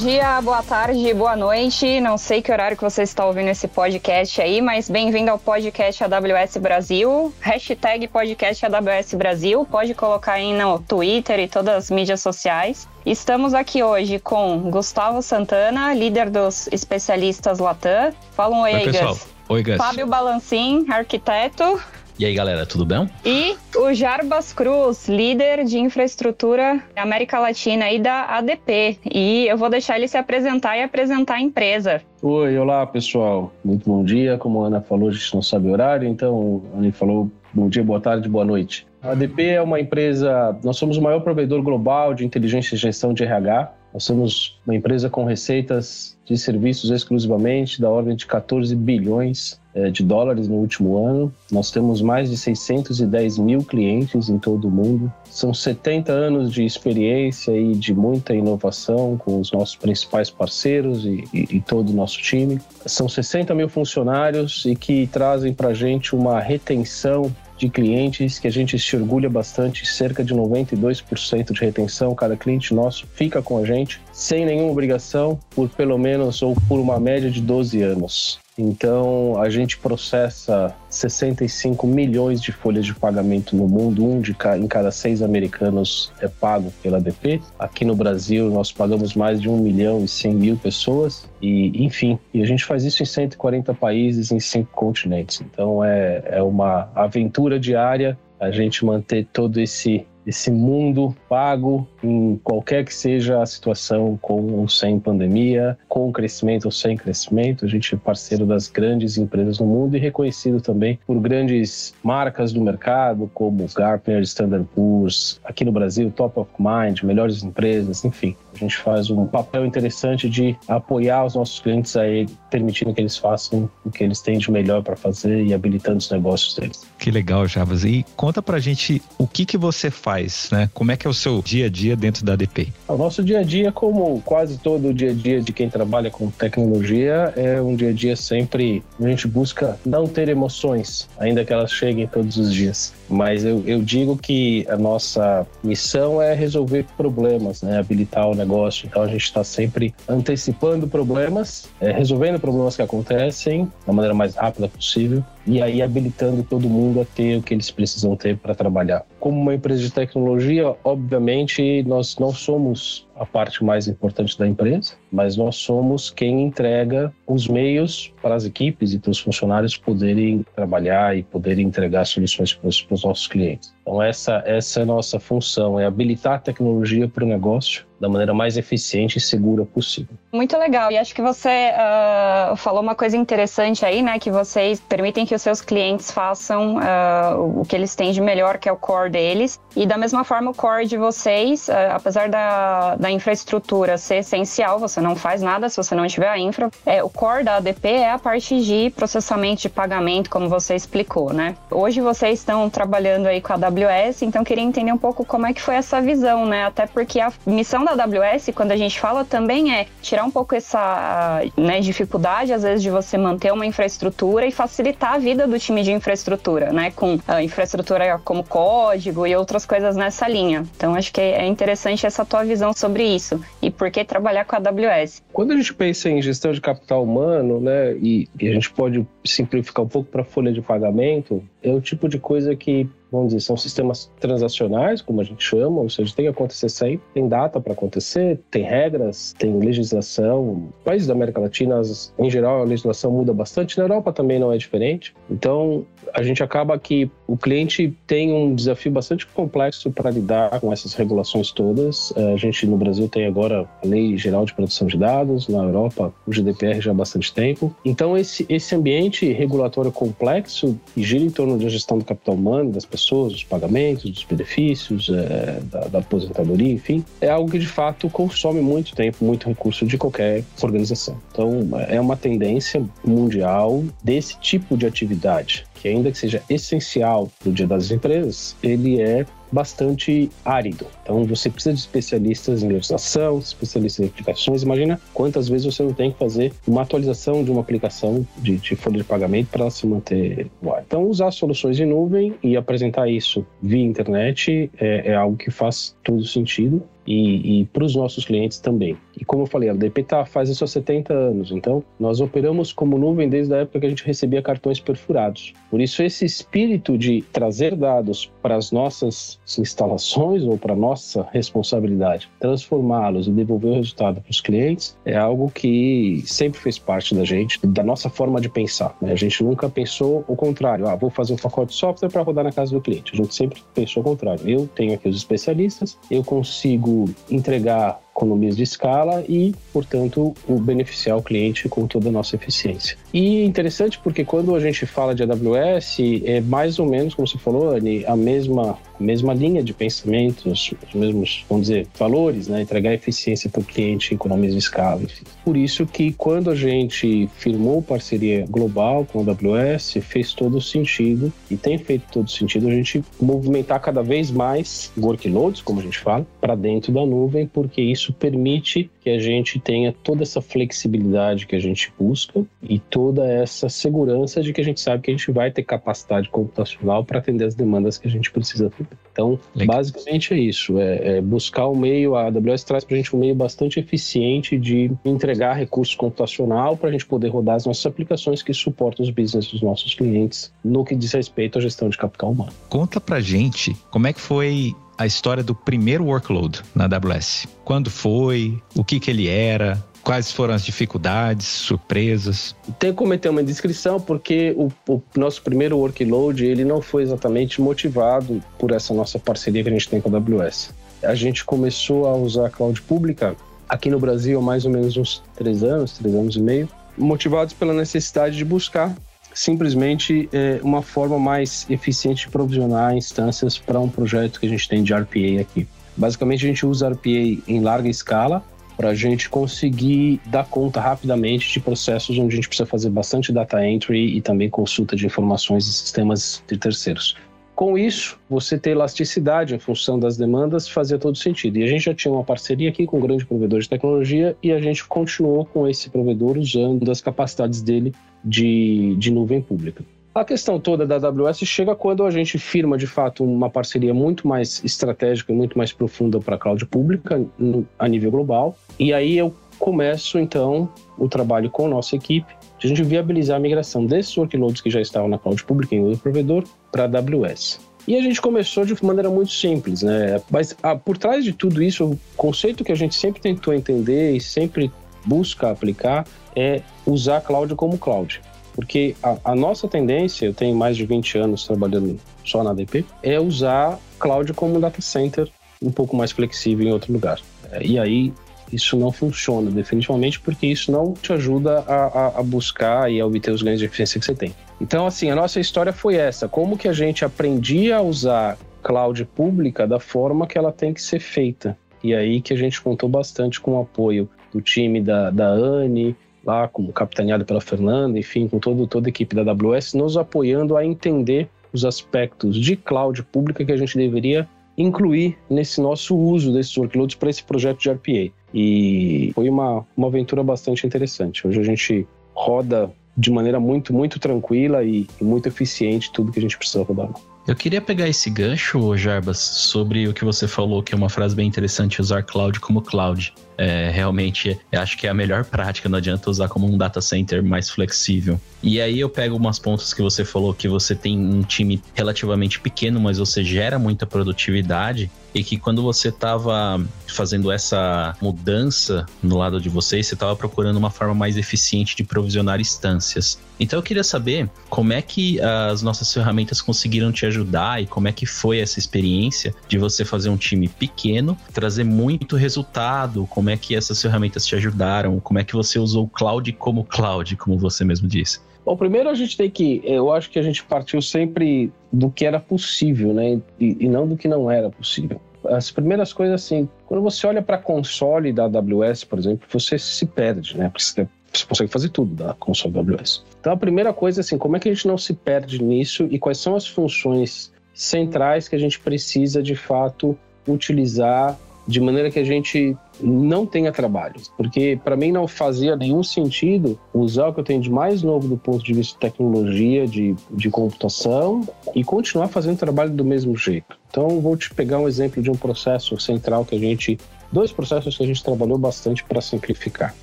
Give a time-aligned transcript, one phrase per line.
[0.00, 2.00] dia, boa tarde, boa noite.
[2.00, 6.02] Não sei que horário que você está ouvindo esse podcast aí, mas bem-vindo ao podcast
[6.02, 7.30] AWS Brasil.
[7.38, 9.66] Hashtag podcast AWS Brasil.
[9.70, 12.88] Pode colocar aí no Twitter e todas as mídias sociais.
[13.04, 18.14] Estamos aqui hoje com Gustavo Santana, líder dos especialistas Latam.
[18.32, 19.12] Fala um oi, oi aí, pessoal.
[19.12, 19.26] Gus.
[19.50, 19.76] Oi, Gus.
[19.76, 21.78] Fábio Balancim, arquiteto.
[22.20, 23.08] E aí, galera, tudo bem?
[23.24, 28.98] E o Jarbas Cruz, líder de infraestrutura América Latina e da ADP.
[29.10, 32.02] E eu vou deixar ele se apresentar e apresentar a empresa.
[32.20, 33.50] Oi, olá, pessoal.
[33.64, 34.36] Muito bom dia.
[34.36, 37.70] Como a Ana falou, a gente não sabe o horário, então a Ana falou bom
[37.70, 38.86] dia, boa tarde, boa noite.
[39.02, 43.14] A ADP é uma empresa, nós somos o maior provedor global de inteligência e gestão
[43.14, 43.72] de RH.
[43.92, 49.90] Nós somos uma empresa com receitas de serviços exclusivamente da ordem de 14 bilhões é,
[49.90, 51.32] de dólares no último ano.
[51.50, 55.12] Nós temos mais de 610 mil clientes em todo o mundo.
[55.28, 61.24] São 70 anos de experiência e de muita inovação com os nossos principais parceiros e,
[61.34, 62.60] e, e todo o nosso time.
[62.86, 67.30] São 60 mil funcionários e que trazem para a gente uma retenção
[67.60, 72.14] de clientes que a gente se orgulha bastante, cerca de 92% de retenção.
[72.14, 76.80] Cada cliente nosso fica com a gente sem nenhuma obrigação por pelo menos ou por
[76.80, 78.40] uma média de 12 anos.
[78.58, 84.58] Então, a gente processa 65 milhões de folhas de pagamento no mundo, um de ca...
[84.58, 87.40] em cada seis americanos é pago pela BP.
[87.58, 91.28] Aqui no Brasil, nós pagamos mais de 1 milhão e 100 mil pessoas.
[91.40, 95.40] E, enfim, e a gente faz isso em 140 países, em cinco continentes.
[95.40, 102.38] Então, é, é uma aventura diária a gente manter todo esse esse mundo pago em
[102.42, 107.64] qualquer que seja a situação, com ou sem pandemia, com crescimento ou sem crescimento.
[107.64, 112.52] A gente é parceiro das grandes empresas no mundo e reconhecido também por grandes marcas
[112.52, 118.36] do mercado, como Gartner, Standard Poor's, aqui no Brasil, Top of Mind, melhores empresas, enfim.
[118.54, 123.16] A gente faz um papel interessante de apoiar os nossos clientes aí, permitindo que eles
[123.16, 126.86] façam o que eles têm de melhor para fazer e habilitando os negócios deles.
[126.98, 127.84] Que legal, Javas.
[127.84, 130.68] E conta pra gente o que que você faz, né?
[130.74, 132.72] Como é que é o seu dia a dia dentro da ADP?
[132.88, 136.10] O nosso dia a dia, como quase todo o dia a dia de quem trabalha
[136.10, 141.44] com tecnologia, é um dia a dia sempre a gente busca não ter emoções, ainda
[141.44, 142.92] que elas cheguem todos os dias.
[143.10, 147.78] Mas eu, eu digo que a nossa missão é resolver problemas, né?
[147.78, 148.86] Habilitar o negócio.
[148.86, 154.36] Então a gente está sempre antecipando problemas, é, resolvendo problemas que acontecem da maneira mais
[154.36, 158.54] rápida possível e aí habilitando todo mundo a ter o que eles precisam ter para
[158.54, 159.04] trabalhar.
[159.18, 164.94] Como uma empresa de tecnologia, obviamente nós não somos a parte mais importante da empresa,
[165.12, 170.44] mas nós somos quem entrega os meios para as equipes e para os funcionários poderem
[170.54, 173.74] trabalhar e poderem entregar soluções para os, para os nossos clientes.
[173.82, 178.08] Então essa essa é a nossa função, é habilitar a tecnologia para o negócio da
[178.08, 180.16] maneira mais eficiente e segura possível.
[180.32, 180.90] Muito legal.
[180.90, 184.18] E acho que você uh, falou uma coisa interessante aí, né?
[184.18, 188.56] Que vocês permitem que os seus clientes façam uh, o que eles têm de melhor,
[188.56, 189.60] que é o core deles.
[189.76, 194.78] E da mesma forma, o core de vocês, uh, apesar da, da infraestrutura ser essencial,
[194.78, 196.70] você não faz nada se você não tiver a infra.
[196.86, 201.32] É, o core da ADP é a parte de processamento de pagamento, como você explicou,
[201.32, 201.54] né?
[201.70, 205.52] Hoje vocês estão trabalhando aí com a AWS, então queria entender um pouco como é
[205.52, 206.64] que foi essa visão, né?
[206.64, 210.54] Até porque a missão da AWS, quando a gente fala, também é tirar um pouco
[210.54, 215.58] essa né, dificuldade, às vezes, de você manter uma infraestrutura e facilitar a vida do
[215.58, 216.90] time de infraestrutura, né?
[216.90, 220.64] Com infraestrutura como código e outras coisas nessa linha.
[220.76, 224.56] Então, acho que é interessante essa tua visão sobre isso e por que trabalhar com
[224.56, 225.22] a AWS.
[225.32, 229.06] Quando a gente pensa em gestão de capital humano, né, e, e a gente pode
[229.24, 233.40] simplificar um pouco para folha de pagamento, é o tipo de coisa que vamos dizer,
[233.40, 237.60] são sistemas transacionais, como a gente chama, ou seja, tem que acontecer sempre, tem data
[237.60, 240.68] para acontecer, tem regras, tem legislação.
[240.84, 241.80] Países da América Latina,
[242.18, 245.14] em geral, a legislação muda bastante, na Europa também não é diferente.
[245.28, 245.84] Então,
[246.14, 250.94] a gente acaba que o cliente tem um desafio bastante complexo para lidar com essas
[250.94, 252.12] regulações todas.
[252.16, 255.62] É, a gente no Brasil tem agora a Lei Geral de Proteção de Dados, na
[255.62, 257.72] Europa o GDPR já há bastante tempo.
[257.84, 262.72] Então, esse, esse ambiente regulatório complexo que gira em torno da gestão do capital humano,
[262.72, 267.68] das pessoas, dos pagamentos, dos benefícios, é, da, da, aposentadoria, enfim, é algo que de
[267.68, 271.16] fato consome muito tempo, muito recurso de qualquer organização.
[271.30, 277.52] Então, é uma tendência mundial desse tipo de atividade, que ainda que seja essencial no
[277.52, 280.86] dia das empresas, ele é bastante árido.
[281.02, 284.62] Então você precisa de especialistas em legislação, especialistas em aplicações.
[284.62, 288.76] Imagina quantas vezes você não tem que fazer uma atualização de uma aplicação de, de
[288.76, 290.84] folha de pagamento para se manter no ar.
[290.86, 295.96] Então usar soluções de nuvem e apresentar isso via internet é, é algo que faz
[296.04, 296.82] todo sentido.
[297.06, 298.96] E, e para os nossos clientes também.
[299.18, 302.72] E como eu falei, a DP tá, faz isso há 70 anos, então nós operamos
[302.72, 305.52] como nuvem desde a época que a gente recebia cartões perfurados.
[305.70, 312.28] Por isso, esse espírito de trazer dados para as nossas instalações ou para nossa responsabilidade,
[312.40, 317.24] transformá-los e devolver o resultado para os clientes, é algo que sempre fez parte da
[317.24, 318.96] gente, da nossa forma de pensar.
[319.00, 319.12] Né?
[319.12, 322.44] A gente nunca pensou o contrário, ah, vou fazer um pacote de software para rodar
[322.44, 323.12] na casa do cliente.
[323.14, 324.48] A gente sempre pensou o contrário.
[324.48, 326.89] Eu tenho aqui os especialistas, eu consigo
[327.30, 332.96] entregar economias de escala e, portanto, o beneficiar o cliente com toda a nossa eficiência.
[333.12, 337.38] E interessante porque quando a gente fala de AWS, é mais ou menos, como você
[337.38, 342.62] falou, Anny, a mesma, mesma linha de pensamento, os, mesmos, vamos dizer, valores, né?
[342.62, 345.24] entregar eficiência para o cliente, economias de escala, enfim.
[345.44, 351.32] Por isso que quando a gente firmou parceria global com a AWS, fez todo sentido
[351.50, 355.98] e tem feito todo sentido a gente movimentar cada vez mais workloads, como a gente
[355.98, 360.40] fala, para dentro da nuvem, porque isso isso permite que a gente tenha toda essa
[360.40, 365.10] flexibilidade que a gente busca e toda essa segurança de que a gente sabe que
[365.10, 368.96] a gente vai ter capacidade computacional para atender as demandas que a gente precisa atender.
[369.12, 369.76] Então, Legal.
[369.76, 372.14] basicamente é isso: é, é buscar o um meio.
[372.14, 376.88] A AWS traz para a gente um meio bastante eficiente de entregar recurso computacional para
[376.88, 380.84] a gente poder rodar as nossas aplicações que suportam os business dos nossos clientes no
[380.84, 382.52] que diz respeito à gestão de capital humano.
[382.68, 387.46] Conta para gente como é que foi a história do primeiro workload na AWS.
[387.64, 388.62] Quando foi?
[388.76, 389.82] O que, que ele era?
[390.02, 392.54] Quais foram as dificuldades, surpresas?
[392.78, 397.62] Tem que cometer uma descrição porque o, o, nosso primeiro workload ele não foi exatamente
[397.62, 400.74] motivado por essa nossa parceria que a gente tem com a AWS.
[401.02, 403.34] A gente começou a usar a cloud pública
[403.66, 406.68] aqui no Brasil há mais ou menos uns três anos, três anos e meio,
[406.98, 408.94] motivados pela necessidade de buscar
[409.34, 414.68] simplesmente é, uma forma mais eficiente de provisionar instâncias para um projeto que a gente
[414.68, 415.66] tem de RPA aqui.
[415.96, 418.42] Basicamente, a gente usa RPA em larga escala
[418.76, 423.30] para a gente conseguir dar conta rapidamente de processos onde a gente precisa fazer bastante
[423.30, 427.14] data entry e também consulta de informações de sistemas de terceiros.
[427.54, 431.58] Com isso, você ter elasticidade em função das demandas fazia todo sentido.
[431.58, 434.50] E a gente já tinha uma parceria aqui com um grande provedor de tecnologia e
[434.50, 437.92] a gente continuou com esse provedor usando as capacidades dele
[438.24, 439.84] de, de nuvem pública.
[440.12, 444.26] A questão toda da AWS chega quando a gente firma de fato uma parceria muito
[444.26, 448.56] mais estratégica e muito mais profunda para a cloud pública no, a nível global.
[448.78, 450.68] E aí eu começo então
[450.98, 454.68] o trabalho com a nossa equipe de a gente viabilizar a migração desses workloads que
[454.68, 457.60] já estavam na cloud pública em outro provedor para a AWS.
[457.86, 460.20] E a gente começou de maneira muito simples, né?
[460.30, 464.14] Mas ah, por trás de tudo isso, o conceito que a gente sempre tentou entender
[464.14, 464.70] e sempre
[465.04, 468.20] busca aplicar é usar cloud como cloud.
[468.54, 472.84] Porque a, a, nossa tendência, eu tenho mais de 20 anos trabalhando só na ADP,
[473.02, 475.28] é usar cloud como data center
[475.62, 477.20] um pouco mais flexível em outro lugar.
[477.52, 478.12] É, e aí
[478.52, 483.06] isso não funciona definitivamente porque isso não te ajuda a, a, a, buscar e a
[483.06, 484.34] obter os ganhos de eficiência que você tem.
[484.60, 489.04] Então, assim, a nossa história foi essa: como que a gente aprendia a usar cloud
[489.04, 491.56] pública da forma que ela tem que ser feita.
[491.82, 495.96] E aí que a gente contou bastante com o apoio do time da, da ANI,
[496.24, 500.56] lá como capitaneado pela Fernanda, enfim, com todo, toda a equipe da AWS, nos apoiando
[500.56, 506.32] a entender os aspectos de cloud pública que a gente deveria incluir nesse nosso uso
[506.32, 508.12] desses workloads para esse projeto de RPA.
[508.34, 511.26] E foi uma, uma aventura bastante interessante.
[511.26, 516.18] Hoje a gente roda de maneira muito, muito tranquila e, e muito eficiente tudo que
[516.18, 516.90] a gente precisa rodar.
[517.26, 521.14] Eu queria pegar esse gancho, Jarbas, sobre o que você falou, que é uma frase
[521.14, 523.14] bem interessante, usar cloud como cloud.
[523.42, 527.24] É, realmente, acho que é a melhor prática, não adianta usar como um data center
[527.24, 528.20] mais flexível.
[528.42, 532.38] E aí eu pego umas pontas que você falou, que você tem um time relativamente
[532.38, 539.16] pequeno, mas você gera muita produtividade, e que quando você estava fazendo essa mudança no
[539.16, 543.18] lado de vocês, você estava procurando uma forma mais eficiente de provisionar instâncias.
[543.38, 547.88] Então eu queria saber como é que as nossas ferramentas conseguiram te ajudar e como
[547.88, 553.29] é que foi essa experiência de você fazer um time pequeno, trazer muito resultado, como
[553.30, 557.16] é que essas ferramentas te ajudaram, como é que você usou o cloud como cloud,
[557.16, 558.20] como você mesmo disse.
[558.44, 562.04] Bom, primeiro a gente tem que, eu acho que a gente partiu sempre do que
[562.06, 566.48] era possível, né, e, e não do que não era possível as primeiras coisas assim,
[566.66, 570.48] quando você olha para console da AWS, por exemplo, você se perde, né?
[570.48, 573.04] Porque você você consegue fazer tudo da console AWS.
[573.20, 575.98] Então a primeira coisa assim, como é que a gente não se perde nisso e
[575.98, 581.18] quais são as funções centrais que a gente precisa de fato utilizar
[581.50, 584.00] de maneira que a gente não tenha trabalho.
[584.16, 588.06] Porque para mim não fazia nenhum sentido usar o que eu tenho de mais novo
[588.06, 593.16] do ponto de vista de tecnologia, de, de computação e continuar fazendo trabalho do mesmo
[593.16, 593.58] jeito.
[593.68, 596.78] Então vou te pegar um exemplo de um processo central que a gente
[597.12, 599.74] dois processos que a gente trabalhou bastante para simplificar,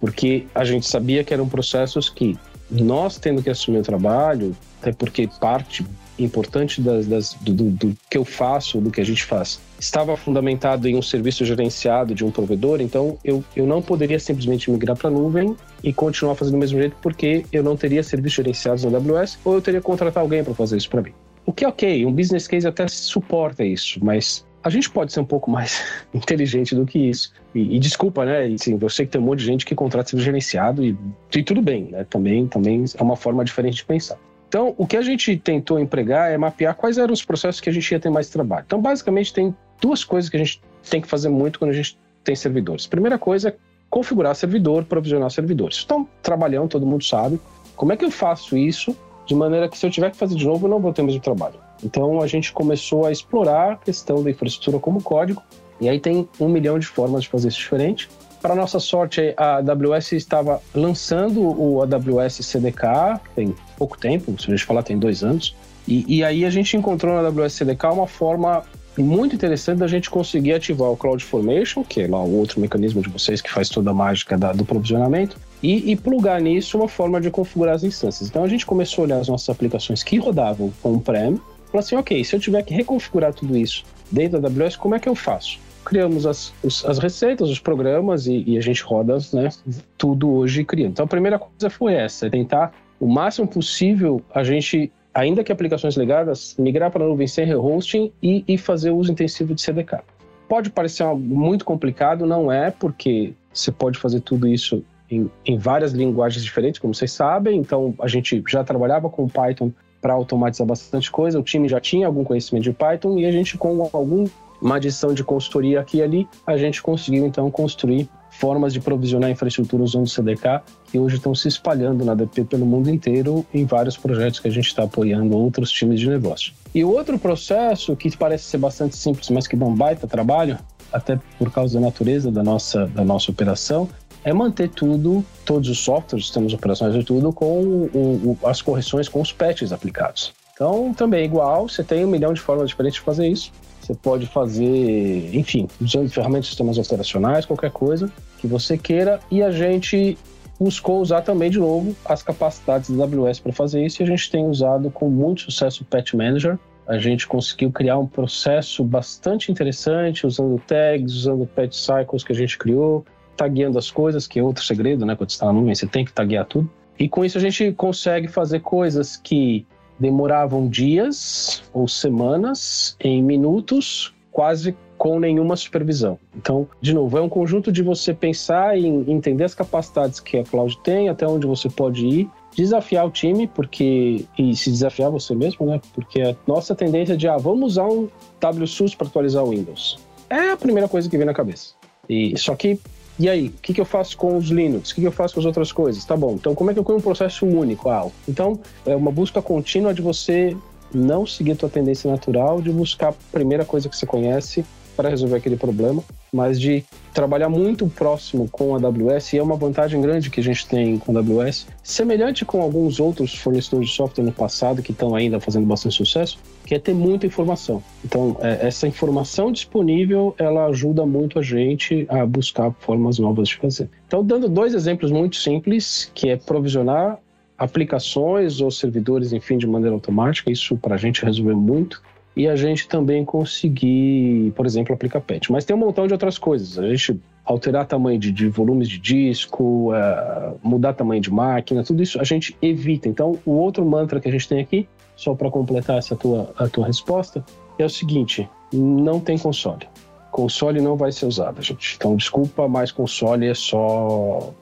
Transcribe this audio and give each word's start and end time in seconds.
porque 0.00 0.46
a 0.52 0.64
gente 0.64 0.86
sabia 0.86 1.22
que 1.22 1.32
eram 1.32 1.48
processos 1.48 2.08
que 2.08 2.36
nós 2.68 3.16
tendo 3.16 3.40
que 3.40 3.48
assumir 3.48 3.78
o 3.78 3.82
trabalho, 3.82 4.56
até 4.80 4.92
porque 4.92 5.28
parte 5.40 5.86
importante 6.18 6.80
das, 6.80 7.06
das 7.06 7.34
do, 7.34 7.52
do, 7.52 7.96
que 8.10 8.16
eu 8.16 8.24
faço, 8.24 8.80
do 8.80 8.90
que 8.90 9.00
a 9.00 9.04
gente 9.04 9.24
faz, 9.24 9.60
estava 9.78 10.16
fundamentado 10.16 10.88
em 10.88 10.96
um 10.96 11.02
serviço 11.02 11.44
gerenciado 11.44 12.14
de 12.14 12.24
um 12.24 12.30
provedor, 12.30 12.80
então 12.80 13.18
eu, 13.24 13.44
eu 13.54 13.66
não 13.66 13.82
poderia 13.82 14.18
simplesmente 14.18 14.70
migrar 14.70 14.96
para 14.96 15.08
a 15.08 15.12
nuvem 15.12 15.56
e 15.82 15.92
continuar 15.92 16.34
fazendo 16.34 16.54
do 16.54 16.60
mesmo 16.60 16.78
jeito, 16.78 16.96
porque 17.02 17.44
eu 17.52 17.62
não 17.62 17.76
teria 17.76 18.02
serviços 18.02 18.36
gerenciados 18.36 18.84
na 18.84 18.98
AWS 18.98 19.38
ou 19.44 19.54
eu 19.54 19.62
teria 19.62 19.80
que 19.80 19.86
contratar 19.86 20.22
alguém 20.22 20.42
para 20.42 20.54
fazer 20.54 20.76
isso 20.76 20.88
para 20.88 21.02
mim. 21.02 21.12
O 21.44 21.52
que 21.52 21.64
é 21.64 21.68
ok, 21.68 22.04
um 22.04 22.12
business 22.12 22.48
case 22.48 22.66
até 22.66 22.88
suporta 22.88 23.64
isso, 23.64 24.04
mas 24.04 24.44
a 24.66 24.68
gente 24.68 24.90
pode 24.90 25.12
ser 25.12 25.20
um 25.20 25.24
pouco 25.24 25.48
mais 25.48 25.80
inteligente 26.12 26.74
do 26.74 26.84
que 26.84 26.98
isso. 26.98 27.32
E, 27.54 27.76
e 27.76 27.78
desculpa, 27.78 28.24
né? 28.24 28.48
E, 28.48 28.58
sim, 28.58 28.76
eu 28.80 28.90
sei 28.90 29.06
que 29.06 29.12
tem 29.12 29.20
um 29.20 29.24
monte 29.24 29.38
de 29.38 29.44
gente 29.44 29.64
que 29.64 29.74
contrata 29.74 30.10
serviço 30.10 30.26
gerenciado 30.26 30.84
e, 30.84 30.96
e 31.32 31.42
tudo 31.44 31.62
bem, 31.62 31.84
né? 31.84 32.04
Também, 32.10 32.48
também 32.48 32.84
é 32.92 33.02
uma 33.02 33.14
forma 33.14 33.44
diferente 33.44 33.76
de 33.76 33.84
pensar. 33.84 34.18
Então, 34.48 34.74
o 34.78 34.86
que 34.86 34.96
a 34.96 35.02
gente 35.02 35.36
tentou 35.36 35.78
empregar 35.78 36.30
é 36.30 36.38
mapear 36.38 36.74
quais 36.74 36.98
eram 36.98 37.12
os 37.12 37.24
processos 37.24 37.60
que 37.60 37.68
a 37.68 37.72
gente 37.72 37.90
ia 37.90 37.98
ter 37.98 38.10
mais 38.10 38.28
trabalho. 38.28 38.64
Então, 38.66 38.80
basicamente, 38.80 39.32
tem 39.32 39.54
duas 39.80 40.04
coisas 40.04 40.30
que 40.30 40.36
a 40.36 40.40
gente 40.40 40.62
tem 40.88 41.00
que 41.00 41.08
fazer 41.08 41.28
muito 41.28 41.58
quando 41.58 41.72
a 41.72 41.74
gente 41.74 41.98
tem 42.22 42.34
servidores. 42.34 42.86
Primeira 42.86 43.18
coisa 43.18 43.48
é 43.48 43.56
configurar 43.90 44.34
servidor, 44.34 44.84
provisionar 44.84 45.30
servidores. 45.30 45.82
Então, 45.84 46.08
trabalhando, 46.22 46.68
todo 46.68 46.86
mundo 46.86 47.04
sabe. 47.04 47.40
Como 47.74 47.92
é 47.92 47.96
que 47.96 48.04
eu 48.04 48.10
faço 48.10 48.56
isso 48.56 48.96
de 49.26 49.34
maneira 49.34 49.68
que 49.68 49.76
se 49.76 49.84
eu 49.84 49.90
tiver 49.90 50.10
que 50.10 50.16
fazer 50.16 50.36
de 50.36 50.46
novo, 50.46 50.66
eu 50.66 50.70
não 50.70 50.80
vou 50.80 50.92
ter 50.92 51.02
o 51.02 51.04
mesmo 51.04 51.20
trabalho? 51.20 51.56
Então, 51.84 52.22
a 52.22 52.26
gente 52.26 52.52
começou 52.52 53.04
a 53.04 53.12
explorar 53.12 53.72
a 53.72 53.76
questão 53.76 54.22
da 54.22 54.30
infraestrutura 54.30 54.78
como 54.78 55.02
código. 55.02 55.42
E 55.80 55.88
aí 55.88 56.00
tem 56.00 56.26
um 56.40 56.48
milhão 56.48 56.78
de 56.78 56.86
formas 56.86 57.24
de 57.24 57.28
fazer 57.28 57.48
isso 57.48 57.58
diferente. 57.58 58.08
Para 58.40 58.54
nossa 58.54 58.78
sorte, 58.78 59.34
a 59.36 59.56
AWS 59.56 60.12
estava 60.12 60.60
lançando 60.74 61.40
o 61.40 61.82
AWS 61.82 62.44
CDK 62.46 63.20
tem 63.34 63.54
pouco 63.76 63.98
tempo, 63.98 64.40
se 64.40 64.48
a 64.48 64.50
gente 64.50 64.64
falar 64.64 64.82
tem 64.82 64.98
dois 64.98 65.22
anos. 65.22 65.54
E, 65.86 66.18
e 66.18 66.24
aí 66.24 66.44
a 66.44 66.50
gente 66.50 66.76
encontrou 66.76 67.14
na 67.14 67.28
AWS 67.28 67.54
CDK 67.54 67.86
uma 67.86 68.06
forma 68.06 68.64
muito 68.98 69.34
interessante 69.34 69.78
da 69.78 69.86
gente 69.86 70.08
conseguir 70.08 70.54
ativar 70.54 70.90
o 70.90 70.96
CloudFormation, 70.96 71.84
que 71.84 72.02
é 72.02 72.08
lá 72.08 72.22
o 72.22 72.38
outro 72.38 72.60
mecanismo 72.60 73.02
de 73.02 73.08
vocês 73.08 73.40
que 73.40 73.50
faz 73.50 73.68
toda 73.68 73.90
a 73.90 73.94
mágica 73.94 74.38
da, 74.38 74.52
do 74.52 74.64
provisionamento, 74.64 75.38
e, 75.62 75.90
e 75.90 75.96
plugar 75.96 76.40
nisso 76.40 76.78
uma 76.78 76.88
forma 76.88 77.20
de 77.20 77.30
configurar 77.30 77.74
as 77.74 77.84
instâncias. 77.84 78.28
Então 78.28 78.44
a 78.44 78.48
gente 78.48 78.64
começou 78.64 79.02
a 79.02 79.06
olhar 79.06 79.18
as 79.18 79.28
nossas 79.28 79.48
aplicações 79.48 80.02
que 80.02 80.18
rodavam 80.18 80.72
on-prem, 80.82 81.36
falou 81.66 81.80
assim, 81.80 81.96
ok, 81.96 82.24
se 82.24 82.34
eu 82.36 82.40
tiver 82.40 82.62
que 82.62 82.72
reconfigurar 82.72 83.34
tudo 83.34 83.56
isso 83.56 83.84
dentro 84.10 84.40
da 84.40 84.48
AWS, 84.48 84.76
como 84.76 84.94
é 84.94 84.98
que 84.98 85.08
eu 85.08 85.14
faço? 85.14 85.58
Criamos 85.86 86.26
as, 86.26 86.52
os, 86.62 86.84
as 86.84 86.98
receitas, 86.98 87.48
os 87.48 87.60
programas 87.60 88.26
e, 88.26 88.42
e, 88.46 88.58
a 88.58 88.60
gente 88.60 88.82
roda 88.82 89.16
né, 89.32 89.48
tudo 89.96 90.30
hoje 90.30 90.64
criando. 90.64 90.90
Então 90.90 91.04
a 91.04 91.08
primeira 91.08 91.38
coisa 91.38 91.70
foi 91.70 91.94
essa, 91.94 92.26
é 92.26 92.30
tentar 92.30 92.74
o 93.00 93.06
máximo 93.06 93.46
possível 93.46 94.20
a 94.34 94.42
gente 94.42 94.90
ainda 95.16 95.42
que 95.42 95.50
aplicações 95.50 95.96
legadas, 95.96 96.54
migrar 96.58 96.90
para 96.90 97.02
a 97.04 97.08
nuvem 97.08 97.26
sem 97.26 97.46
rehosting 97.46 98.12
e, 98.22 98.44
e 98.46 98.58
fazer 98.58 98.90
uso 98.90 99.10
intensivo 99.10 99.54
de 99.54 99.62
CDK. 99.62 100.00
Pode 100.46 100.68
parecer 100.70 101.04
algo 101.04 101.22
muito 101.22 101.64
complicado, 101.64 102.26
não 102.26 102.52
é, 102.52 102.70
porque 102.70 103.32
você 103.52 103.72
pode 103.72 103.98
fazer 103.98 104.20
tudo 104.20 104.46
isso 104.46 104.84
em, 105.10 105.30
em, 105.46 105.56
várias 105.56 105.92
linguagens 105.92 106.44
diferentes, 106.44 106.78
como 106.78 106.94
vocês 106.94 107.12
sabem. 107.12 107.58
Então, 107.58 107.94
a 107.98 108.06
gente 108.06 108.44
já 108.46 108.62
trabalhava 108.62 109.08
com 109.08 109.26
Python 109.26 109.72
para 110.00 110.12
automatizar 110.12 110.66
bastante 110.66 111.10
coisa, 111.10 111.40
o 111.40 111.42
time 111.42 111.66
já 111.66 111.80
tinha 111.80 112.06
algum 112.06 112.22
conhecimento 112.22 112.64
de 112.64 112.72
Python 112.72 113.18
e 113.18 113.24
a 113.24 113.32
gente, 113.32 113.56
com 113.56 113.88
alguma 114.56 114.76
adição 114.76 115.14
de 115.14 115.22
consultoria 115.22 115.80
aqui 115.80 115.98
e 115.98 116.02
ali, 116.02 116.28
a 116.46 116.56
gente 116.56 116.82
conseguiu 116.82 117.26
então 117.26 117.50
construir 117.50 118.08
formas 118.30 118.72
de 118.72 118.80
provisionar 118.80 119.30
infraestrutura 119.30 119.82
usando 119.82 120.06
o 120.06 120.08
CDK 120.08 120.60
que 120.90 120.98
hoje 120.98 121.16
estão 121.16 121.34
se 121.34 121.48
espalhando 121.48 122.04
na 122.04 122.14
DP 122.14 122.44
pelo 122.44 122.66
mundo 122.66 122.90
inteiro 122.90 123.46
em 123.52 123.64
vários 123.64 123.96
projetos 123.96 124.40
que 124.40 124.48
a 124.48 124.50
gente 124.50 124.66
está 124.66 124.82
apoiando 124.84 125.36
outros 125.36 125.70
times 125.70 126.00
de 126.00 126.08
negócio. 126.08 126.52
E 126.74 126.84
outro 126.84 127.18
processo 127.18 127.96
que 127.96 128.14
parece 128.16 128.44
ser 128.44 128.58
bastante 128.58 128.96
simples, 128.96 129.30
mas 129.30 129.46
que 129.46 129.56
dá 129.56 129.64
um 129.64 129.74
baita 129.74 130.06
trabalho, 130.06 130.58
até 130.92 131.18
por 131.38 131.50
causa 131.50 131.74
da 131.74 131.86
natureza 131.86 132.30
da 132.30 132.42
nossa, 132.42 132.86
da 132.86 133.04
nossa 133.04 133.30
operação, 133.30 133.88
é 134.22 134.32
manter 134.32 134.68
tudo, 134.68 135.24
todos 135.44 135.68
os 135.68 135.78
softwares, 135.78 136.26
sistemas 136.26 136.52
operacionais 136.52 136.96
e 136.96 137.04
tudo, 137.04 137.32
com 137.32 137.62
o, 137.62 138.36
o, 138.42 138.48
as 138.48 138.60
correções 138.60 139.08
com 139.08 139.20
os 139.20 139.32
patches 139.32 139.72
aplicados. 139.72 140.34
Então, 140.52 140.92
também 140.94 141.20
é 141.20 141.24
igual, 141.24 141.68
você 141.68 141.84
tem 141.84 142.04
um 142.04 142.08
milhão 142.08 142.32
de 142.32 142.40
formas 142.40 142.70
diferentes 142.70 142.98
de 142.98 143.04
fazer 143.04 143.28
isso. 143.28 143.52
Você 143.86 143.94
pode 143.94 144.26
fazer, 144.26 145.32
enfim, 145.32 145.68
usando 145.80 146.10
ferramentas 146.10 146.46
sistemas 146.46 146.76
operacionais, 146.76 147.46
qualquer 147.46 147.70
coisa 147.70 148.10
que 148.38 148.46
você 148.46 148.76
queira. 148.76 149.20
E 149.30 149.44
a 149.44 149.52
gente 149.52 150.18
buscou 150.58 151.00
usar 151.00 151.22
também, 151.22 151.50
de 151.50 151.60
novo, 151.60 151.94
as 152.04 152.20
capacidades 152.20 152.90
da 152.90 153.04
AWS 153.04 153.38
para 153.38 153.52
fazer 153.52 153.86
isso. 153.86 154.02
E 154.02 154.04
a 154.04 154.06
gente 154.06 154.28
tem 154.28 154.44
usado 154.44 154.90
com 154.90 155.08
muito 155.08 155.42
sucesso 155.42 155.84
o 155.84 155.86
Patch 155.86 156.14
Manager. 156.14 156.58
A 156.84 156.98
gente 156.98 157.28
conseguiu 157.28 157.70
criar 157.70 157.96
um 157.96 158.08
processo 158.08 158.82
bastante 158.82 159.52
interessante, 159.52 160.26
usando 160.26 160.60
tags, 160.66 161.14
usando 161.14 161.46
patch 161.46 161.74
cycles 161.74 162.24
que 162.24 162.32
a 162.32 162.36
gente 162.36 162.58
criou, 162.58 163.04
tagueando 163.36 163.78
as 163.78 163.88
coisas, 163.88 164.26
que 164.26 164.40
é 164.40 164.42
outro 164.42 164.64
segredo, 164.64 165.06
né? 165.06 165.14
Quando 165.14 165.30
você 165.30 165.36
está 165.36 165.46
na 165.46 165.52
nuvem, 165.52 165.72
você 165.72 165.86
tem 165.86 166.04
que 166.04 166.12
taguear 166.12 166.44
tudo. 166.44 166.68
E 166.98 167.08
com 167.08 167.24
isso 167.24 167.38
a 167.38 167.40
gente 167.40 167.70
consegue 167.70 168.26
fazer 168.26 168.60
coisas 168.60 169.16
que 169.16 169.64
demoravam 169.98 170.68
dias 170.68 171.62
ou 171.72 171.88
semanas 171.88 172.96
em 173.00 173.22
minutos, 173.22 174.14
quase 174.30 174.76
com 174.98 175.20
nenhuma 175.20 175.56
supervisão. 175.56 176.18
Então, 176.34 176.66
de 176.80 176.94
novo, 176.94 177.18
é 177.18 177.20
um 177.20 177.28
conjunto 177.28 177.70
de 177.70 177.82
você 177.82 178.14
pensar 178.14 178.78
em 178.78 179.10
entender 179.10 179.44
as 179.44 179.54
capacidades 179.54 180.20
que 180.20 180.38
a 180.38 180.44
cloud 180.44 180.78
tem, 180.82 181.08
até 181.08 181.26
onde 181.26 181.46
você 181.46 181.68
pode 181.68 182.06
ir, 182.06 182.30
desafiar 182.56 183.06
o 183.06 183.10
time, 183.10 183.46
porque 183.46 184.24
e 184.38 184.56
se 184.56 184.70
desafiar 184.70 185.10
você 185.10 185.34
mesmo, 185.34 185.66
né? 185.66 185.80
Porque 185.94 186.22
a 186.22 186.34
nossa 186.46 186.74
tendência 186.74 187.12
é 187.12 187.16
de 187.16 187.28
ah, 187.28 187.36
vamos 187.36 187.72
usar 187.72 187.86
um 187.86 188.08
WSUS 188.42 188.94
para 188.94 189.06
atualizar 189.06 189.44
o 189.44 189.50
Windows. 189.50 189.98
É 190.30 190.50
a 190.50 190.56
primeira 190.56 190.88
coisa 190.88 191.08
que 191.08 191.16
vem 191.16 191.26
na 191.26 191.34
cabeça. 191.34 191.74
E 192.08 192.36
só 192.38 192.54
que 192.54 192.80
e 193.18 193.28
aí, 193.28 193.48
o 193.48 193.52
que, 193.62 193.72
que 193.72 193.80
eu 193.80 193.84
faço 193.84 194.16
com 194.16 194.36
os 194.36 194.46
Linux? 194.46 194.90
O 194.90 194.94
que, 194.94 195.00
que 195.00 195.06
eu 195.06 195.12
faço 195.12 195.34
com 195.34 195.40
as 195.40 195.46
outras 195.46 195.72
coisas? 195.72 196.04
Tá 196.04 196.16
bom, 196.16 196.34
então 196.34 196.54
como 196.54 196.70
é 196.70 196.74
que 196.74 196.80
eu 196.80 196.84
crio 196.84 196.98
um 196.98 197.00
processo 197.00 197.46
único? 197.46 197.88
Ah, 197.88 198.06
então, 198.28 198.60
é 198.84 198.94
uma 198.94 199.10
busca 199.10 199.40
contínua 199.40 199.94
de 199.94 200.02
você 200.02 200.56
não 200.92 201.26
seguir 201.26 201.52
a 201.52 201.56
tua 201.56 201.68
tendência 201.68 202.10
natural, 202.10 202.60
de 202.60 202.70
buscar 202.70 203.08
a 203.10 203.14
primeira 203.32 203.64
coisa 203.64 203.88
que 203.88 203.96
você 203.96 204.06
conhece 204.06 204.64
para 204.96 205.08
resolver 205.08 205.36
aquele 205.36 205.56
problema, 205.56 206.02
mas 206.32 206.58
de 206.58 206.84
trabalhar 207.12 207.48
muito 207.48 207.86
próximo 207.88 208.48
com 208.50 208.74
a 208.74 208.78
AWS, 208.78 209.32
e 209.32 209.38
é 209.38 209.42
uma 209.42 209.56
vantagem 209.56 210.00
grande 210.00 210.30
que 210.30 210.40
a 210.40 210.42
gente 210.42 210.66
tem 210.66 210.98
com 210.98 211.16
a 211.16 211.20
AWS, 211.20 211.66
semelhante 211.82 212.44
com 212.44 212.60
alguns 212.60 212.98
outros 212.98 213.34
fornecedores 213.34 213.90
de 213.90 213.94
software 213.94 214.24
no 214.24 214.32
passado 214.32 214.82
que 214.82 214.92
estão 214.92 215.14
ainda 215.14 215.38
fazendo 215.38 215.66
bastante 215.66 215.94
sucesso, 215.94 216.38
que 216.64 216.74
é 216.74 216.78
ter 216.78 216.94
muita 216.94 217.26
informação. 217.26 217.82
Então, 218.04 218.36
é, 218.40 218.66
essa 218.66 218.88
informação 218.88 219.52
disponível, 219.52 220.34
ela 220.38 220.66
ajuda 220.66 221.06
muito 221.06 221.38
a 221.38 221.42
gente 221.42 222.06
a 222.08 222.24
buscar 222.26 222.72
formas 222.80 223.18
novas 223.18 223.48
de 223.48 223.56
fazer. 223.56 223.88
Então, 224.06 224.24
dando 224.24 224.48
dois 224.48 224.74
exemplos 224.74 225.10
muito 225.10 225.36
simples, 225.36 226.10
que 226.14 226.28
é 226.28 226.36
provisionar 226.36 227.18
aplicações 227.58 228.60
ou 228.60 228.70
servidores, 228.70 229.32
enfim, 229.32 229.56
de 229.56 229.66
maneira 229.66 229.94
automática, 229.94 230.50
isso 230.50 230.76
para 230.76 230.94
a 230.94 230.98
gente 230.98 231.24
resolveu 231.24 231.56
muito 231.56 232.02
e 232.36 232.46
a 232.46 232.54
gente 232.54 232.86
também 232.86 233.24
conseguir, 233.24 234.52
por 234.54 234.66
exemplo, 234.66 234.94
aplicar 234.94 235.22
patch. 235.22 235.48
Mas 235.48 235.64
tem 235.64 235.74
um 235.74 235.78
montão 235.78 236.06
de 236.06 236.12
outras 236.12 236.36
coisas. 236.36 236.78
A 236.78 236.86
gente 236.86 237.18
alterar 237.46 237.86
tamanho 237.86 238.18
de, 238.18 238.30
de 238.30 238.48
volumes 238.48 238.88
de 238.88 238.98
disco, 238.98 239.90
uh, 239.92 240.58
mudar 240.62 240.92
tamanho 240.92 241.22
de 241.22 241.32
máquina, 241.32 241.82
tudo 241.82 242.02
isso 242.02 242.20
a 242.20 242.24
gente 242.24 242.54
evita. 242.60 243.08
Então, 243.08 243.38
o 243.46 243.52
outro 243.52 243.86
mantra 243.86 244.20
que 244.20 244.28
a 244.28 244.32
gente 244.32 244.46
tem 244.46 244.60
aqui, 244.60 244.86
só 245.16 245.34
para 245.34 245.50
completar 245.50 245.96
essa 245.96 246.14
tua, 246.14 246.52
a 246.58 246.68
tua 246.68 246.86
resposta, 246.86 247.42
é 247.78 247.84
o 247.86 247.90
seguinte: 247.90 248.46
não 248.70 249.18
tem 249.18 249.38
console. 249.38 249.88
Console 250.30 250.82
não 250.82 250.94
vai 250.96 251.12
ser 251.12 251.24
usado, 251.24 251.62
gente. 251.62 251.94
Então, 251.96 252.14
desculpa, 252.14 252.68
mas 252.68 252.92
console 252.92 253.46
é 253.46 253.54
só 253.54 254.52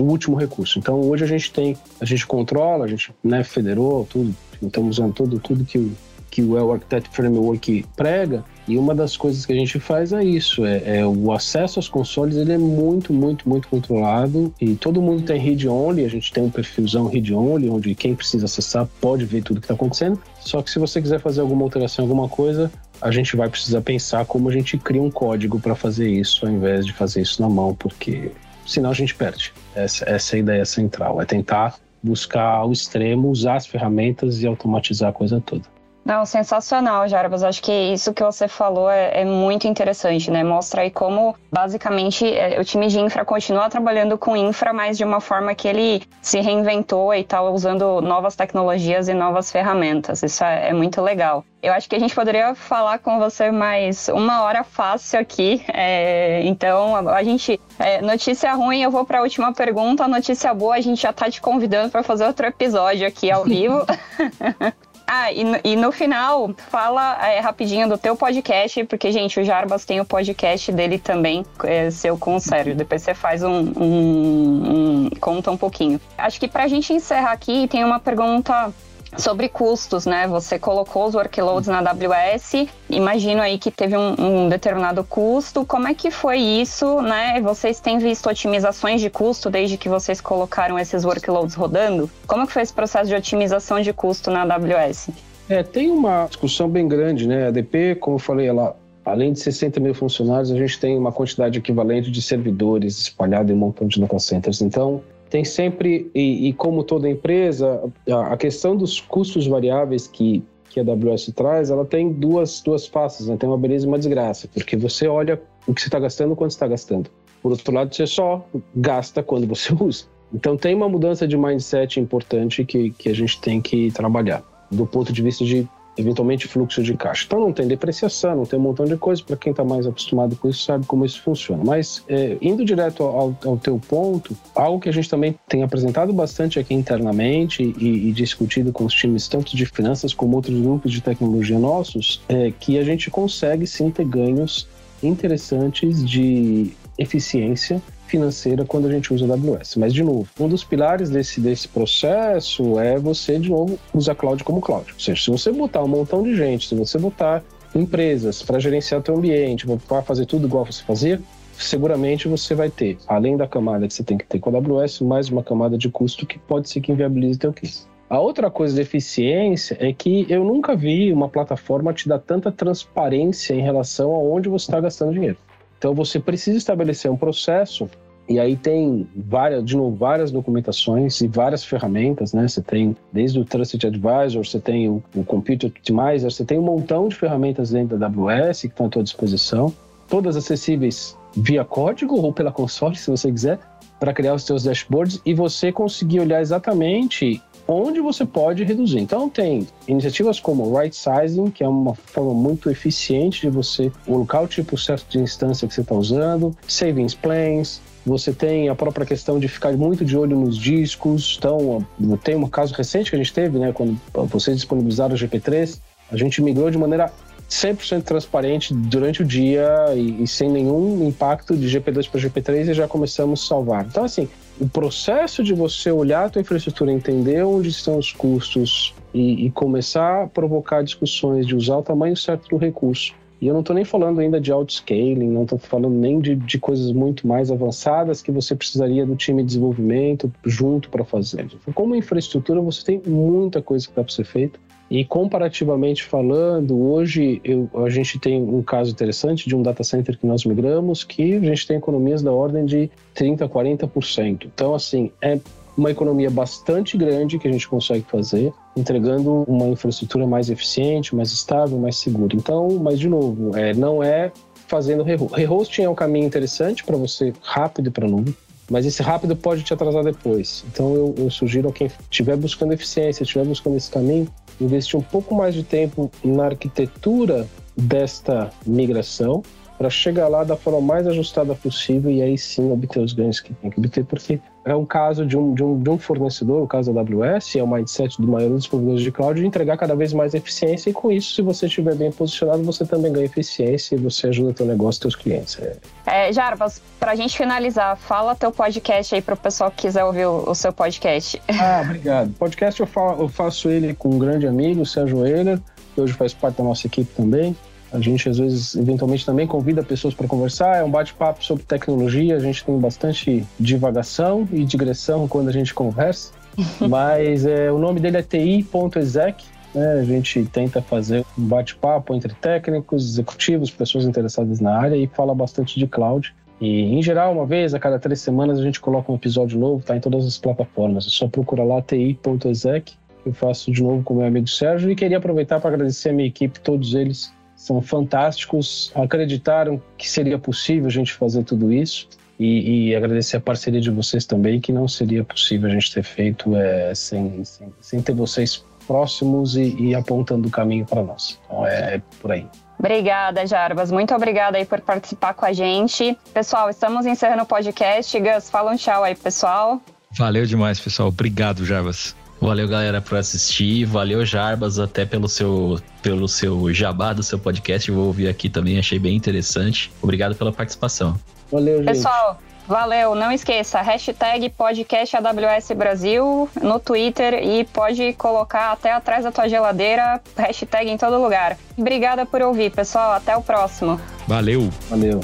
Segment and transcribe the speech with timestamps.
[0.00, 0.80] o último recurso.
[0.80, 5.12] Então, hoje a gente tem, a gente controla, a gente né, federou tudo, estamos usando
[5.12, 5.92] tudo, tudo que
[6.32, 8.42] que o Well Architect Framework prega.
[8.66, 11.88] E uma das coisas que a gente faz é isso, é, é, o acesso aos
[11.88, 16.32] consoles ele é muito, muito, muito controlado e todo mundo tem read only, a gente
[16.32, 20.18] tem um perfilzão read only, onde quem precisa acessar pode ver tudo que está acontecendo.
[20.40, 24.24] Só que se você quiser fazer alguma alteração, alguma coisa, a gente vai precisar pensar
[24.24, 27.48] como a gente cria um código para fazer isso, ao invés de fazer isso na
[27.48, 28.30] mão, porque
[28.64, 29.52] senão a gente perde.
[29.74, 34.46] Essa, essa é a ideia central, é tentar buscar ao extremo, usar as ferramentas e
[34.46, 35.64] automatizar a coisa toda.
[36.04, 37.44] Não, sensacional, Jarbas.
[37.44, 40.42] Acho que isso que você falou é, é muito interessante, né?
[40.42, 45.04] Mostra aí como, basicamente, é, o time de infra continua trabalhando com infra, mas de
[45.04, 50.24] uma forma que ele se reinventou e está usando novas tecnologias e novas ferramentas.
[50.24, 51.44] Isso é, é, muito legal.
[51.62, 55.64] Eu acho que a gente poderia falar com você mais uma hora fácil aqui.
[55.72, 57.60] É, então, a gente.
[57.78, 60.08] É, notícia ruim, eu vou para a última pergunta.
[60.08, 63.86] Notícia boa, a gente já está te convidando para fazer outro episódio aqui ao vivo.
[65.14, 69.44] Ah, e no, e no final, fala é, rapidinho do teu podcast, porque, gente, o
[69.44, 72.74] Jarbas tem o podcast dele também, é, seu com o Sérgio.
[72.74, 75.10] Depois você faz um, um, um.
[75.20, 76.00] conta um pouquinho.
[76.16, 78.72] Acho que pra gente encerrar aqui, tem uma pergunta
[79.16, 80.26] Sobre custos, né?
[80.26, 85.66] Você colocou os workloads na AWS, imagino aí que teve um, um, determinado custo.
[85.66, 87.40] Como é que foi isso, né?
[87.40, 92.10] Vocês têm visto otimizações de custo desde que vocês colocaram esses workloads rodando?
[92.26, 95.10] Como que foi esse processo de otimização de custo na AWS?
[95.48, 97.44] É, tem uma discussão bem grande, né?
[97.44, 101.10] A ADP, como eu falei, ela Além de 60 mil funcionários, a gente tem uma
[101.10, 104.62] quantidade equivalente de servidores espalhados em um montão de data centers.
[104.62, 110.44] Então, tem sempre, e, e como toda empresa, a, a, questão dos custos variáveis que,
[110.68, 113.36] que a AWS traz, ela tem duas, duas faces, né?
[113.38, 116.50] tem uma beleza e uma desgraça, porque você olha o que você está gastando quando
[116.50, 117.08] está gastando.
[117.42, 118.46] Por outro lado, você só
[118.76, 120.04] gasta quando você usa.
[120.34, 124.86] Então tem uma mudança de mindset importante que, que a gente tem que trabalhar, do
[124.86, 127.24] ponto de vista de eventualmente fluxo de caixa.
[127.26, 130.36] Então não tem depreciação, não tem um montão de coisa, para quem está mais acostumado
[130.36, 131.62] com isso sabe como isso funciona.
[131.64, 136.12] Mas é, indo direto ao, ao, teu ponto, algo que a gente também tem apresentado
[136.12, 140.92] bastante aqui internamente e, e, discutido com os times tanto de finanças como outros grupos
[140.92, 144.68] de tecnologia nossos, é que a gente consegue sim ter ganhos
[145.02, 146.72] interessantes de
[147.02, 149.76] eficiência financeira quando a gente usa AWS.
[149.76, 154.44] Mas, de novo, um dos pilares desse, desse processo é você, de novo, usar cloud
[154.44, 154.92] como cloud.
[154.92, 157.42] Ou seja, se você botar um montão de gente, se você botar
[157.74, 161.20] empresas para gerenciar o teu ambiente, para fazer tudo igual você fazia,
[161.56, 165.00] seguramente você vai ter, além da camada que você tem que ter com a AWS,
[165.00, 167.90] mais uma camada de custo que pode ser que inviabilize teu case.
[168.10, 172.52] A outra coisa de eficiência é que eu nunca vi uma plataforma te dar tanta
[172.52, 175.38] transparência em relação a onde você está gastando dinheiro.
[175.82, 177.90] Então você precisa estabelecer um processo
[178.28, 182.46] e aí tem várias, de novo, várias documentações e várias ferramentas, né?
[182.46, 186.62] Você tem desde o Trusted Advisor, você tem o, o Computer Optimizer, você tem um
[186.62, 189.74] montão de ferramentas dentro da AWS que estão à tua disposição,
[190.08, 193.58] todas acessíveis via código ou pela console, se você quiser,
[193.98, 197.42] para criar os seus dashboards e você conseguir olhar exatamente
[197.72, 198.98] onde você pode reduzir.
[198.98, 204.40] Então, tem iniciativas como Right Sizing, que é uma forma muito eficiente de você colocar
[204.40, 209.06] o tipo certo de instância que você está usando, Savings Plans, você tem a própria
[209.06, 211.36] questão de ficar muito de olho nos discos.
[211.38, 211.86] Então,
[212.22, 215.78] tem um caso recente que a gente teve, né, quando vocês disponibilizaram o GP3,
[216.10, 217.12] a gente migrou de maneira
[217.48, 222.74] 100% transparente durante o dia e, e, sem nenhum impacto de GP2 para GP3 e
[222.74, 223.84] já começamos a salvar.
[223.84, 224.28] Então, assim,
[224.62, 229.50] o processo de você olhar a tua infraestrutura, entender onde estão os custos e, e
[229.50, 233.12] começar a provocar discussões de usar o tamanho certo do recurso.
[233.40, 236.60] E eu não estou nem falando ainda de outscaling, não estou falando nem de, de,
[236.60, 241.48] coisas muito mais avançadas que você precisaria do time de desenvolvimento junto para fazer.
[241.74, 244.60] Como infraestrutura, você tem muita coisa que dá para ser feita.
[244.92, 250.18] E comparativamente falando, hoje eu, a gente tem um caso interessante de um data center
[250.18, 254.50] que nós migramos, que a gente tem economias da ordem de 30%, 40%.
[254.54, 255.40] Então, assim, é
[255.78, 261.32] uma economia bastante grande que a gente consegue fazer, entregando uma infraestrutura mais eficiente, mais
[261.32, 262.36] estável, mais segura.
[262.36, 264.30] Então, mas de novo, é, não é
[264.68, 265.34] fazendo rehosting.
[265.34, 268.36] Rehosting é um caminho interessante para você rápido para nuvem,
[268.70, 270.62] mas esse rápido pode te atrasar depois.
[270.70, 274.28] Então, eu, eu sugiro a quem estiver buscando eficiência, estiver buscando esse caminho,
[274.60, 279.42] investir um pouco mais de tempo na arquitetura desta migração
[279.78, 283.52] para chegar lá da forma mais ajustada possível e aí sim obter os ganhos que
[283.54, 286.66] tem que obter, porque é um caso de um, de um, de um fornecedor, o
[286.66, 289.94] caso da AWS, é o mindset do maior dos provedores de cloud, de entregar cada
[289.94, 293.96] vez mais eficiência e com isso, se você estiver bem posicionado, você também ganha eficiência
[293.96, 295.58] e você ajuda o teu negócio e teus clientes.
[295.60, 295.76] É.
[296.06, 300.50] É, Jarbas, pra gente finalizar, fala teu podcast aí pro pessoal que quiser ouvir o,
[300.50, 301.40] o seu podcast.
[301.62, 302.32] Ah, obrigado.
[302.38, 305.60] Podcast eu, fa eu faço ele com um grande amigo, o Sérgio Euler,
[305.94, 307.56] que hoje faz parte da nossa equipe também.
[307.92, 310.76] A gente, às vezes, eventualmente também convida pessoas para conversar.
[310.76, 312.36] É um bate-papo sobre tecnologia.
[312.36, 316.32] A gente tem bastante divagação e digressão quando a gente conversa.
[316.88, 319.44] Mas é, o nome dele é ti.exec.
[319.74, 319.92] Né?
[320.00, 325.34] A gente tenta fazer um bate-papo entre técnicos, executivos, pessoas interessadas na área e fala
[325.34, 326.34] bastante de cloud.
[326.62, 329.84] E, em geral, uma vez a cada três semanas a gente coloca um episódio novo,
[329.84, 331.06] tá em todas as plataformas.
[331.06, 332.94] É só procura lá ti.exec
[333.26, 336.28] Eu faço de novo com meu amigo Sérgio e queria aproveitar para agradecer a minha
[336.28, 342.08] equipe, todos eles são fantásticos, acreditaram que seria possível a gente fazer tudo isso.
[342.38, 346.02] E, e, agradecer a parceria de vocês também, que não seria possível a gente ter
[346.02, 351.38] feito é, sem, sem, sem, ter vocês próximos e, e apontando o caminho para nós.
[351.46, 352.44] Então é, é por aí.
[352.76, 353.92] Obrigada, Jarbas.
[353.92, 356.18] Muito obrigada aí por participar com a gente.
[356.34, 358.18] Pessoal, estamos encerrando o podcast.
[358.18, 359.80] Gus, fala um tchau aí, pessoal.
[360.10, 361.10] Valeu demais, pessoal.
[361.10, 362.16] Obrigado, Jarbas.
[362.42, 363.84] Valeu, galera, por assistir.
[363.84, 367.88] Valeu, Jarbas, até pelo seu, pelo seu jabá do seu podcast.
[367.88, 369.92] vou ouvir aqui também, achei bem interessante.
[370.02, 371.14] Obrigado pela participação.
[371.52, 371.86] Valeu, gente.
[371.86, 373.14] Pessoal, valeu.
[373.14, 379.48] Não esqueça, hashtag podcast AWS Brasil no Twitter e pode colocar até atrás da tua
[379.48, 381.56] geladeira, hashtag em todo lugar.
[381.78, 383.12] Obrigada por ouvir, pessoal.
[383.12, 384.00] Até o próximo.
[384.26, 384.68] Valeu.
[384.90, 385.20] Valeu.